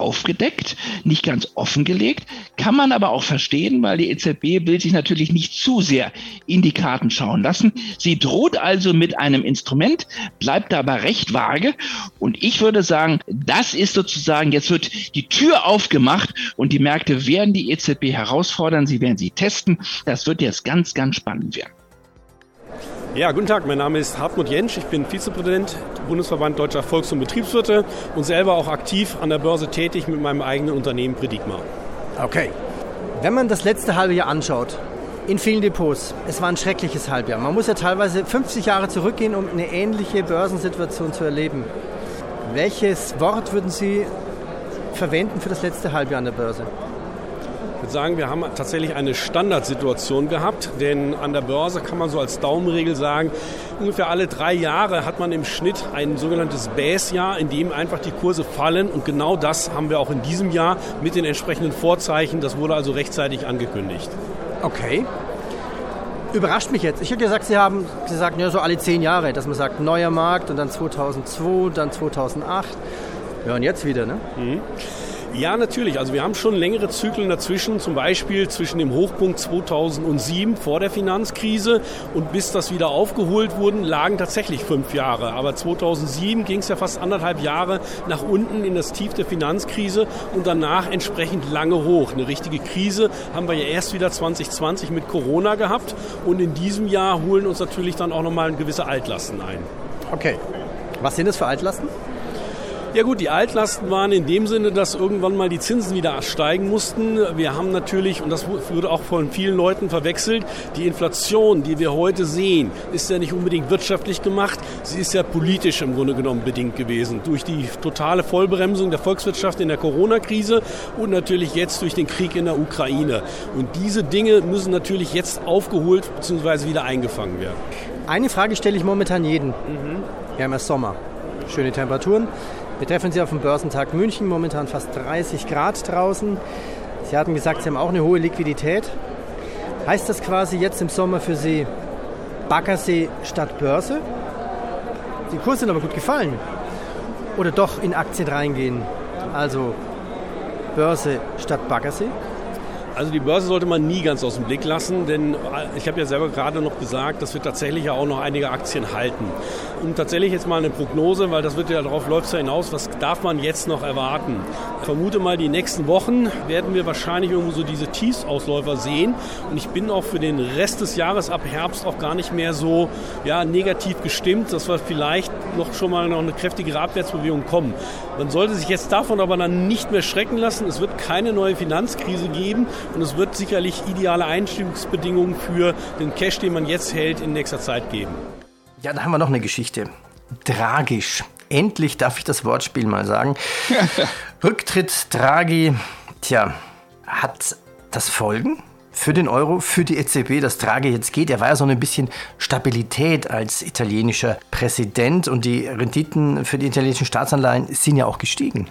aufgedeckt, 0.00 0.76
nicht 1.04 1.22
ganz 1.22 1.48
offengelegt, 1.54 2.26
kann 2.56 2.74
man 2.74 2.92
aber 2.92 3.10
auch 3.10 3.22
verstehen, 3.22 3.82
weil 3.82 3.98
die 3.98 4.10
EZB 4.10 4.66
will 4.66 4.80
sich 4.80 4.92
natürlich 4.92 5.32
nicht 5.32 5.52
zu 5.52 5.80
sehr 5.80 6.12
in 6.46 6.62
die 6.62 6.72
Karten 6.72 7.10
schauen 7.10 7.42
lassen. 7.42 7.72
Sie 7.98 8.18
droht 8.18 8.56
also 8.56 8.92
mit 8.94 9.18
einem 9.18 9.44
Instrument, 9.44 10.06
bleibt 10.38 10.74
aber 10.74 11.02
recht 11.02 11.32
vage 11.32 11.74
und 12.18 12.42
ich 12.42 12.60
würde 12.60 12.82
sagen, 12.82 13.20
das 13.26 13.74
ist 13.74 13.94
sozusagen, 13.94 14.52
jetzt 14.52 14.70
wird 14.70 15.14
die 15.14 15.28
Tür 15.28 15.66
aufgemacht 15.66 16.34
und 16.56 16.72
die 16.72 16.78
Märkte 16.78 17.26
werden 17.26 17.52
die 17.52 17.70
EZB 17.70 18.12
herausfordern, 18.12 18.86
sie 18.86 19.00
werden 19.00 19.18
sie 19.18 19.30
testen. 19.30 19.78
Das 20.04 20.26
wird 20.26 20.40
jetzt 20.42 20.64
ganz, 20.64 20.94
ganz 20.94 21.16
spannend 21.16 21.56
werden. 21.56 21.79
Ja, 23.20 23.32
guten 23.32 23.48
Tag, 23.48 23.66
mein 23.66 23.76
Name 23.76 23.98
ist 23.98 24.18
Hartmut 24.18 24.48
Jentsch, 24.48 24.78
ich 24.78 24.86
bin 24.86 25.04
Vizepräsident 25.04 25.76
Bundesverband 26.08 26.58
Deutscher 26.58 26.82
Volks- 26.82 27.12
und 27.12 27.20
Betriebswirte 27.20 27.84
und 28.16 28.24
selber 28.24 28.54
auch 28.54 28.66
aktiv 28.66 29.18
an 29.20 29.28
der 29.28 29.38
Börse 29.38 29.68
tätig 29.68 30.08
mit 30.08 30.22
meinem 30.22 30.40
eigenen 30.40 30.74
Unternehmen 30.74 31.14
Predigma. 31.14 31.56
Okay. 32.18 32.50
Wenn 33.20 33.34
man 33.34 33.46
das 33.46 33.64
letzte 33.64 33.94
halbe 33.94 34.14
Jahr 34.14 34.28
anschaut, 34.28 34.78
in 35.26 35.38
vielen 35.38 35.60
Depots, 35.60 36.14
es 36.28 36.40
war 36.40 36.48
ein 36.48 36.56
schreckliches 36.56 37.10
Halbjahr. 37.10 37.38
Man 37.38 37.52
muss 37.52 37.66
ja 37.66 37.74
teilweise 37.74 38.24
50 38.24 38.64
Jahre 38.64 38.88
zurückgehen, 38.88 39.34
um 39.34 39.50
eine 39.50 39.70
ähnliche 39.70 40.22
Börsensituation 40.22 41.12
zu 41.12 41.24
erleben. 41.24 41.64
Welches 42.54 43.20
Wort 43.20 43.52
würden 43.52 43.68
Sie 43.68 44.06
verwenden 44.94 45.42
für 45.42 45.50
das 45.50 45.60
letzte 45.60 45.92
Halbjahr 45.92 46.20
an 46.20 46.24
der 46.24 46.32
Börse? 46.32 46.62
Ich 47.90 47.94
würde 47.94 48.04
sagen, 48.04 48.18
wir 48.18 48.30
haben 48.30 48.44
tatsächlich 48.54 48.94
eine 48.94 49.16
Standardsituation 49.16 50.28
gehabt, 50.28 50.70
denn 50.78 51.12
an 51.12 51.32
der 51.32 51.40
Börse 51.40 51.80
kann 51.80 51.98
man 51.98 52.08
so 52.08 52.20
als 52.20 52.38
Daumenregel 52.38 52.94
sagen, 52.94 53.32
ungefähr 53.80 54.08
alle 54.08 54.28
drei 54.28 54.52
Jahre 54.52 55.04
hat 55.04 55.18
man 55.18 55.32
im 55.32 55.44
Schnitt 55.44 55.74
ein 55.92 56.16
sogenanntes 56.16 56.68
Bäsjahr, 56.68 57.40
in 57.40 57.48
dem 57.48 57.72
einfach 57.72 57.98
die 57.98 58.12
Kurse 58.12 58.44
fallen 58.44 58.88
und 58.88 59.04
genau 59.04 59.34
das 59.34 59.72
haben 59.74 59.90
wir 59.90 59.98
auch 59.98 60.10
in 60.10 60.22
diesem 60.22 60.52
Jahr 60.52 60.76
mit 61.02 61.16
den 61.16 61.24
entsprechenden 61.24 61.72
Vorzeichen. 61.72 62.40
Das 62.40 62.56
wurde 62.56 62.76
also 62.76 62.92
rechtzeitig 62.92 63.48
angekündigt. 63.48 64.08
Okay. 64.62 65.04
Überrascht 66.32 66.70
mich 66.70 66.84
jetzt. 66.84 67.02
Ich 67.02 67.10
hätte 67.10 67.24
gesagt, 67.24 67.46
Sie 67.46 67.58
haben 67.58 67.86
gesagt, 68.08 68.38
ja, 68.38 68.50
so 68.50 68.60
alle 68.60 68.78
zehn 68.78 69.02
Jahre, 69.02 69.32
dass 69.32 69.46
man 69.46 69.56
sagt, 69.56 69.80
neuer 69.80 70.10
Markt 70.10 70.48
und 70.48 70.56
dann 70.56 70.70
2002, 70.70 71.70
dann 71.74 71.90
2008. 71.90 72.68
Ja, 73.48 73.56
und 73.56 73.64
jetzt 73.64 73.84
wieder, 73.84 74.06
ne? 74.06 74.14
Mhm. 74.36 74.60
Ja, 75.34 75.56
natürlich. 75.56 75.98
Also 75.98 76.12
wir 76.12 76.22
haben 76.22 76.34
schon 76.34 76.56
längere 76.56 76.88
Zyklen 76.88 77.28
dazwischen, 77.28 77.78
zum 77.78 77.94
Beispiel 77.94 78.48
zwischen 78.48 78.78
dem 78.78 78.92
Hochpunkt 78.92 79.38
2007 79.38 80.56
vor 80.56 80.80
der 80.80 80.90
Finanzkrise 80.90 81.82
und 82.14 82.32
bis 82.32 82.50
das 82.50 82.72
wieder 82.72 82.88
aufgeholt 82.88 83.56
wurden, 83.56 83.84
lagen 83.84 84.18
tatsächlich 84.18 84.64
fünf 84.64 84.92
Jahre. 84.92 85.32
Aber 85.32 85.54
2007 85.54 86.44
ging 86.44 86.58
es 86.58 86.68
ja 86.68 86.74
fast 86.74 87.00
anderthalb 87.00 87.42
Jahre 87.42 87.80
nach 88.08 88.22
unten 88.22 88.64
in 88.64 88.74
das 88.74 88.92
Tief 88.92 89.14
der 89.14 89.24
Finanzkrise 89.24 90.08
und 90.34 90.48
danach 90.48 90.90
entsprechend 90.90 91.50
lange 91.52 91.84
hoch. 91.84 92.12
Eine 92.12 92.26
richtige 92.26 92.58
Krise 92.58 93.08
haben 93.32 93.46
wir 93.46 93.54
ja 93.54 93.66
erst 93.66 93.94
wieder 93.94 94.10
2020 94.10 94.90
mit 94.90 95.06
Corona 95.06 95.54
gehabt 95.54 95.94
und 96.26 96.40
in 96.40 96.54
diesem 96.54 96.88
Jahr 96.88 97.22
holen 97.22 97.46
uns 97.46 97.60
natürlich 97.60 97.94
dann 97.94 98.12
auch 98.12 98.22
nochmal 98.22 98.52
gewisse 98.52 98.86
Altlasten 98.86 99.40
ein. 99.40 99.58
Okay. 100.10 100.34
Was 101.02 101.14
sind 101.14 101.28
das 101.28 101.36
für 101.36 101.46
Altlasten? 101.46 101.88
Ja 102.92 103.04
gut, 103.04 103.20
die 103.20 103.30
Altlasten 103.30 103.88
waren 103.88 104.10
in 104.10 104.26
dem 104.26 104.48
Sinne, 104.48 104.72
dass 104.72 104.96
irgendwann 104.96 105.36
mal 105.36 105.48
die 105.48 105.60
Zinsen 105.60 105.94
wieder 105.94 106.20
steigen 106.22 106.68
mussten. 106.68 107.20
Wir 107.36 107.54
haben 107.54 107.70
natürlich, 107.70 108.20
und 108.20 108.30
das 108.30 108.46
wurde 108.48 108.90
auch 108.90 109.02
von 109.02 109.30
vielen 109.30 109.56
Leuten 109.56 109.88
verwechselt, 109.88 110.44
die 110.74 110.88
Inflation, 110.88 111.62
die 111.62 111.78
wir 111.78 111.92
heute 111.92 112.24
sehen, 112.24 112.72
ist 112.92 113.08
ja 113.08 113.20
nicht 113.20 113.32
unbedingt 113.32 113.70
wirtschaftlich 113.70 114.22
gemacht, 114.22 114.58
sie 114.82 115.00
ist 115.00 115.14
ja 115.14 115.22
politisch 115.22 115.82
im 115.82 115.94
Grunde 115.94 116.14
genommen 116.14 116.42
bedingt 116.44 116.74
gewesen. 116.74 117.20
Durch 117.22 117.44
die 117.44 117.68
totale 117.80 118.24
Vollbremsung 118.24 118.90
der 118.90 118.98
Volkswirtschaft 118.98 119.60
in 119.60 119.68
der 119.68 119.76
Corona-Krise 119.76 120.60
und 120.98 121.10
natürlich 121.10 121.54
jetzt 121.54 121.82
durch 121.82 121.94
den 121.94 122.08
Krieg 122.08 122.34
in 122.34 122.46
der 122.46 122.58
Ukraine. 122.58 123.22
Und 123.56 123.68
diese 123.76 124.02
Dinge 124.02 124.40
müssen 124.40 124.72
natürlich 124.72 125.14
jetzt 125.14 125.42
aufgeholt 125.46 126.10
bzw. 126.16 126.68
wieder 126.68 126.82
eingefangen 126.82 127.40
werden. 127.40 127.56
Eine 128.08 128.28
Frage 128.28 128.56
stelle 128.56 128.76
ich 128.76 128.82
momentan 128.82 129.24
jeden. 129.24 129.50
Mhm. 129.50 130.02
Wir 130.34 130.44
haben 130.44 130.52
ja 130.52 130.58
Sommer, 130.58 130.96
schöne 131.54 131.70
Temperaturen. 131.70 132.26
Wir 132.80 132.86
treffen 132.86 133.12
Sie 133.12 133.20
auf 133.20 133.28
dem 133.28 133.40
Börsentag 133.40 133.92
München, 133.92 134.26
momentan 134.26 134.66
fast 134.66 134.96
30 134.96 135.46
Grad 135.46 135.86
draußen. 135.86 136.38
Sie 137.04 137.14
hatten 137.14 137.34
gesagt, 137.34 137.60
Sie 137.60 137.68
haben 137.68 137.76
auch 137.76 137.90
eine 137.90 138.02
hohe 138.02 138.18
Liquidität. 138.18 138.90
Heißt 139.86 140.08
das 140.08 140.22
quasi 140.22 140.56
jetzt 140.56 140.80
im 140.80 140.88
Sommer 140.88 141.20
für 141.20 141.36
Sie 141.36 141.66
Baggersee 142.48 143.10
statt 143.22 143.58
Börse? 143.58 144.00
Die 145.30 145.36
Kurse 145.36 145.60
sind 145.60 145.70
aber 145.70 145.80
gut 145.80 145.92
gefallen. 145.92 146.32
Oder 147.36 147.50
doch 147.50 147.82
in 147.82 147.92
Aktien 147.92 148.28
reingehen? 148.28 148.80
Also 149.34 149.74
Börse 150.74 151.20
statt 151.36 151.68
Baggersee? 151.68 152.08
Also 152.96 153.12
die 153.12 153.20
Börse 153.20 153.46
sollte 153.46 153.66
man 153.66 153.86
nie 153.86 154.02
ganz 154.02 154.24
aus 154.24 154.34
dem 154.34 154.44
Blick 154.44 154.64
lassen, 154.64 155.06
denn 155.06 155.36
ich 155.76 155.86
habe 155.86 156.00
ja 156.00 156.06
selber 156.06 156.28
gerade 156.28 156.60
noch 156.60 156.78
gesagt, 156.78 157.22
dass 157.22 157.34
wir 157.34 157.42
tatsächlich 157.42 157.84
ja 157.84 157.92
auch 157.92 158.06
noch 158.06 158.20
einige 158.20 158.50
Aktien 158.50 158.92
halten. 158.92 159.24
Und 159.82 159.96
tatsächlich 159.96 160.32
jetzt 160.32 160.46
mal 160.46 160.58
eine 160.58 160.70
Prognose, 160.70 161.30
weil 161.30 161.40
das 161.40 161.56
wird 161.56 161.70
ja 161.70 161.80
darauf 161.82 162.08
läuft 162.08 162.32
ja 162.32 162.38
hinaus, 162.38 162.72
was 162.72 162.90
darf 162.98 163.22
man 163.22 163.38
jetzt 163.38 163.68
noch 163.68 163.82
erwarten? 163.82 164.36
Ich 164.80 164.86
vermute 164.86 165.18
mal, 165.18 165.36
die 165.36 165.48
nächsten 165.48 165.86
Wochen 165.86 166.28
werden 166.48 166.74
wir 166.74 166.84
wahrscheinlich 166.84 167.30
irgendwo 167.30 167.52
so 167.52 167.62
diese 167.62 167.86
Tiefsausläufer 167.86 168.76
sehen. 168.76 169.14
Und 169.50 169.56
ich 169.56 169.68
bin 169.68 169.90
auch 169.90 170.04
für 170.04 170.18
den 170.18 170.40
Rest 170.40 170.80
des 170.80 170.96
Jahres 170.96 171.30
ab 171.30 171.42
Herbst 171.44 171.86
auch 171.86 171.98
gar 171.98 172.14
nicht 172.14 172.32
mehr 172.32 172.52
so 172.52 172.88
ja, 173.24 173.44
negativ 173.44 174.02
gestimmt, 174.02 174.52
dass 174.52 174.68
wir 174.68 174.78
vielleicht 174.78 175.32
noch 175.56 175.72
schon 175.74 175.92
mal 175.92 176.08
noch 176.08 176.18
eine 176.18 176.32
kräftigere 176.32 176.80
Abwärtsbewegung 176.80 177.46
kommen. 177.46 177.72
Man 178.18 178.30
sollte 178.30 178.54
sich 178.54 178.68
jetzt 178.68 178.92
davon 178.92 179.20
aber 179.20 179.36
dann 179.36 179.68
nicht 179.68 179.92
mehr 179.92 180.02
schrecken 180.02 180.36
lassen. 180.36 180.66
Es 180.66 180.80
wird 180.80 180.98
keine 180.98 181.32
neue 181.32 181.56
Finanzkrise 181.56 182.28
geben 182.28 182.66
und 182.94 183.02
es 183.02 183.16
wird 183.16 183.36
sicherlich 183.36 183.82
ideale 183.88 184.24
Einstiegsbedingungen 184.24 185.34
für 185.34 185.74
den 185.98 186.14
Cash, 186.14 186.38
den 186.38 186.52
man 186.52 186.66
jetzt 186.66 186.94
hält, 186.94 187.20
in 187.20 187.32
nächster 187.32 187.60
Zeit 187.60 187.90
geben. 187.90 188.14
Ja, 188.82 188.92
da 188.92 189.04
haben 189.04 189.10
wir 189.10 189.18
noch 189.18 189.28
eine 189.28 189.40
Geschichte. 189.40 189.90
Tragisch. 190.44 191.24
Endlich 191.48 191.96
darf 191.96 192.18
ich 192.18 192.24
das 192.24 192.44
Wortspiel 192.44 192.86
mal 192.86 193.04
sagen. 193.04 193.34
Rücktritt 194.44 195.06
Draghi. 195.10 195.74
Tja, 196.20 196.54
hat 197.06 197.56
das 197.90 198.08
Folgen? 198.08 198.62
für 198.92 199.14
den 199.14 199.28
Euro, 199.28 199.60
für 199.60 199.84
die 199.84 199.96
EZB, 199.96 200.40
dass 200.40 200.58
Draghi 200.58 200.90
jetzt 200.90 201.12
geht. 201.12 201.30
Er 201.30 201.40
war 201.40 201.48
ja 201.48 201.56
so 201.56 201.64
ein 201.64 201.80
bisschen 201.80 202.10
Stabilität 202.38 203.30
als 203.30 203.62
italienischer 203.62 204.38
Präsident 204.50 205.28
und 205.28 205.44
die 205.44 205.66
Renditen 205.66 206.44
für 206.44 206.58
die 206.58 206.66
italienischen 206.66 207.06
Staatsanleihen 207.06 207.72
sind 207.72 207.96
ja 207.96 208.06
auch 208.06 208.18
gestiegen. 208.18 208.68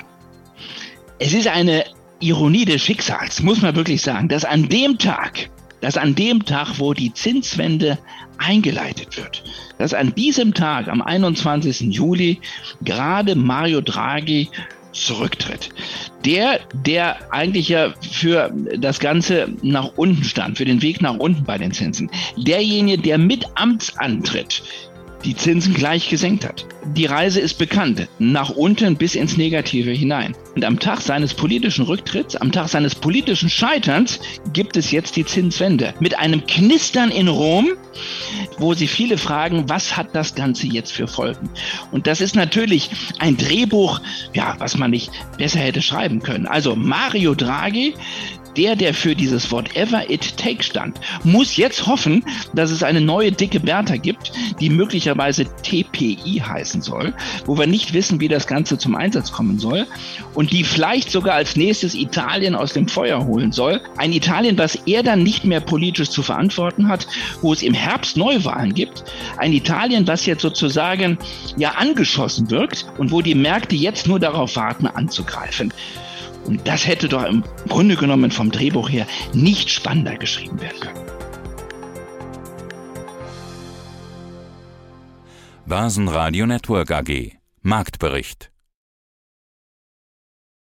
Es 1.19 1.33
ist 1.33 1.47
eine 1.47 1.85
Ironie 2.19 2.65
des 2.65 2.81
Schicksals, 2.81 3.41
muss 3.41 3.61
man 3.61 3.75
wirklich 3.75 4.01
sagen, 4.01 4.27
dass 4.27 4.45
an 4.45 4.67
dem 4.67 4.97
Tag, 4.97 5.49
dass 5.81 5.97
an 5.97 6.15
dem 6.15 6.45
Tag, 6.45 6.79
wo 6.79 6.93
die 6.93 7.13
Zinswende 7.13 7.97
eingeleitet 8.37 9.17
wird, 9.17 9.43
dass 9.77 9.93
an 9.93 10.13
diesem 10.15 10.53
Tag, 10.53 10.87
am 10.87 11.01
21. 11.01 11.93
Juli, 11.93 12.39
gerade 12.81 13.35
Mario 13.35 13.81
Draghi 13.81 14.49
zurücktritt. 14.91 15.69
Der, 16.25 16.59
der 16.73 17.31
eigentlich 17.31 17.69
ja 17.69 17.93
für 18.11 18.51
das 18.77 18.99
Ganze 18.99 19.53
nach 19.61 19.93
unten 19.95 20.23
stand, 20.23 20.57
für 20.57 20.65
den 20.65 20.81
Weg 20.81 21.01
nach 21.01 21.15
unten 21.15 21.43
bei 21.43 21.57
den 21.57 21.71
Zinsen, 21.71 22.09
derjenige, 22.35 23.01
der 23.01 23.17
mit 23.17 23.45
Amtsantritt 23.55 24.63
die 25.25 25.35
Zinsen 25.35 25.73
gleich 25.73 26.09
gesenkt 26.09 26.45
hat. 26.45 26.65
Die 26.95 27.05
Reise 27.05 27.39
ist 27.39 27.57
bekannt, 27.57 28.07
nach 28.19 28.49
unten 28.49 28.95
bis 28.95 29.15
ins 29.15 29.37
Negative 29.37 29.91
hinein. 29.91 30.35
Und 30.55 30.65
am 30.65 30.79
Tag 30.79 31.01
seines 31.01 31.33
politischen 31.33 31.85
Rücktritts, 31.85 32.35
am 32.35 32.51
Tag 32.51 32.69
seines 32.69 32.95
politischen 32.95 33.49
Scheiterns 33.49 34.19
gibt 34.53 34.77
es 34.77 34.91
jetzt 34.91 35.15
die 35.15 35.25
Zinswende. 35.25 35.93
Mit 35.99 36.17
einem 36.17 36.45
Knistern 36.45 37.11
in 37.11 37.27
Rom, 37.27 37.69
wo 38.57 38.73
sie 38.73 38.87
viele 38.87 39.17
fragen, 39.17 39.69
was 39.69 39.97
hat 39.97 40.15
das 40.15 40.35
Ganze 40.35 40.67
jetzt 40.67 40.91
für 40.91 41.07
Folgen? 41.07 41.49
Und 41.91 42.07
das 42.07 42.21
ist 42.21 42.35
natürlich 42.35 42.89
ein 43.19 43.37
Drehbuch, 43.37 44.01
ja, 44.33 44.55
was 44.59 44.77
man 44.77 44.91
nicht 44.91 45.11
besser 45.37 45.59
hätte 45.59 45.81
schreiben 45.81 46.21
können. 46.21 46.47
Also 46.47 46.75
Mario 46.75 47.35
Draghi 47.35 47.93
der, 48.59 48.75
der 48.75 48.93
für 48.93 49.15
dieses 49.15 49.49
Whatever 49.53 50.09
It 50.09 50.35
Takes 50.35 50.65
stand, 50.65 50.99
muss 51.23 51.55
jetzt 51.55 51.87
hoffen, 51.87 52.25
dass 52.53 52.71
es 52.71 52.83
eine 52.83 52.99
neue 52.99 53.31
dicke 53.31 53.61
Bertha 53.61 53.95
gibt, 53.95 54.33
die 54.59 54.69
möglicherweise 54.69 55.45
TPI 55.45 56.43
heißen 56.45 56.81
soll, 56.81 57.13
wo 57.45 57.57
wir 57.57 57.67
nicht 57.67 57.93
wissen, 57.93 58.19
wie 58.19 58.27
das 58.27 58.47
Ganze 58.47 58.77
zum 58.77 58.95
Einsatz 58.95 59.31
kommen 59.31 59.59
soll 59.59 59.87
und 60.33 60.51
die 60.51 60.65
vielleicht 60.65 61.09
sogar 61.09 61.35
als 61.35 61.55
nächstes 61.55 61.95
Italien 61.95 62.53
aus 62.53 62.73
dem 62.73 62.89
Feuer 62.89 63.25
holen 63.25 63.53
soll. 63.53 63.79
Ein 63.95 64.11
Italien, 64.11 64.57
das 64.57 64.75
er 64.85 65.03
dann 65.03 65.23
nicht 65.23 65.45
mehr 65.45 65.61
politisch 65.61 66.09
zu 66.09 66.21
verantworten 66.21 66.89
hat, 66.89 67.07
wo 67.41 67.53
es 67.53 67.61
im 67.61 67.73
Herbst 67.73 68.17
Neuwahlen 68.17 68.73
gibt. 68.73 69.05
Ein 69.37 69.53
Italien, 69.53 70.03
das 70.03 70.25
jetzt 70.25 70.41
sozusagen 70.41 71.17
ja 71.55 71.75
angeschossen 71.77 72.51
wirkt 72.51 72.85
und 72.97 73.11
wo 73.11 73.21
die 73.21 73.35
Märkte 73.35 73.77
jetzt 73.77 74.05
nur 74.05 74.19
darauf 74.19 74.57
warten, 74.57 74.85
anzugreifen. 74.87 75.71
Und 76.49 76.67
das 76.67 76.87
hätte 76.87 77.07
doch 77.07 77.23
im 77.25 77.43
Grunde 77.67 77.95
genommen 77.95 78.31
vom 78.31 78.49
Drehbuch 78.51 78.89
her 78.89 79.05
nicht 79.33 79.69
spannender 79.69 80.17
geschrieben 80.17 80.59
werden 80.59 80.79
können. 80.79 81.05
Börsenradio 85.67 86.47
Network 86.47 86.89
AG 86.89 87.33
Marktbericht 87.61 88.49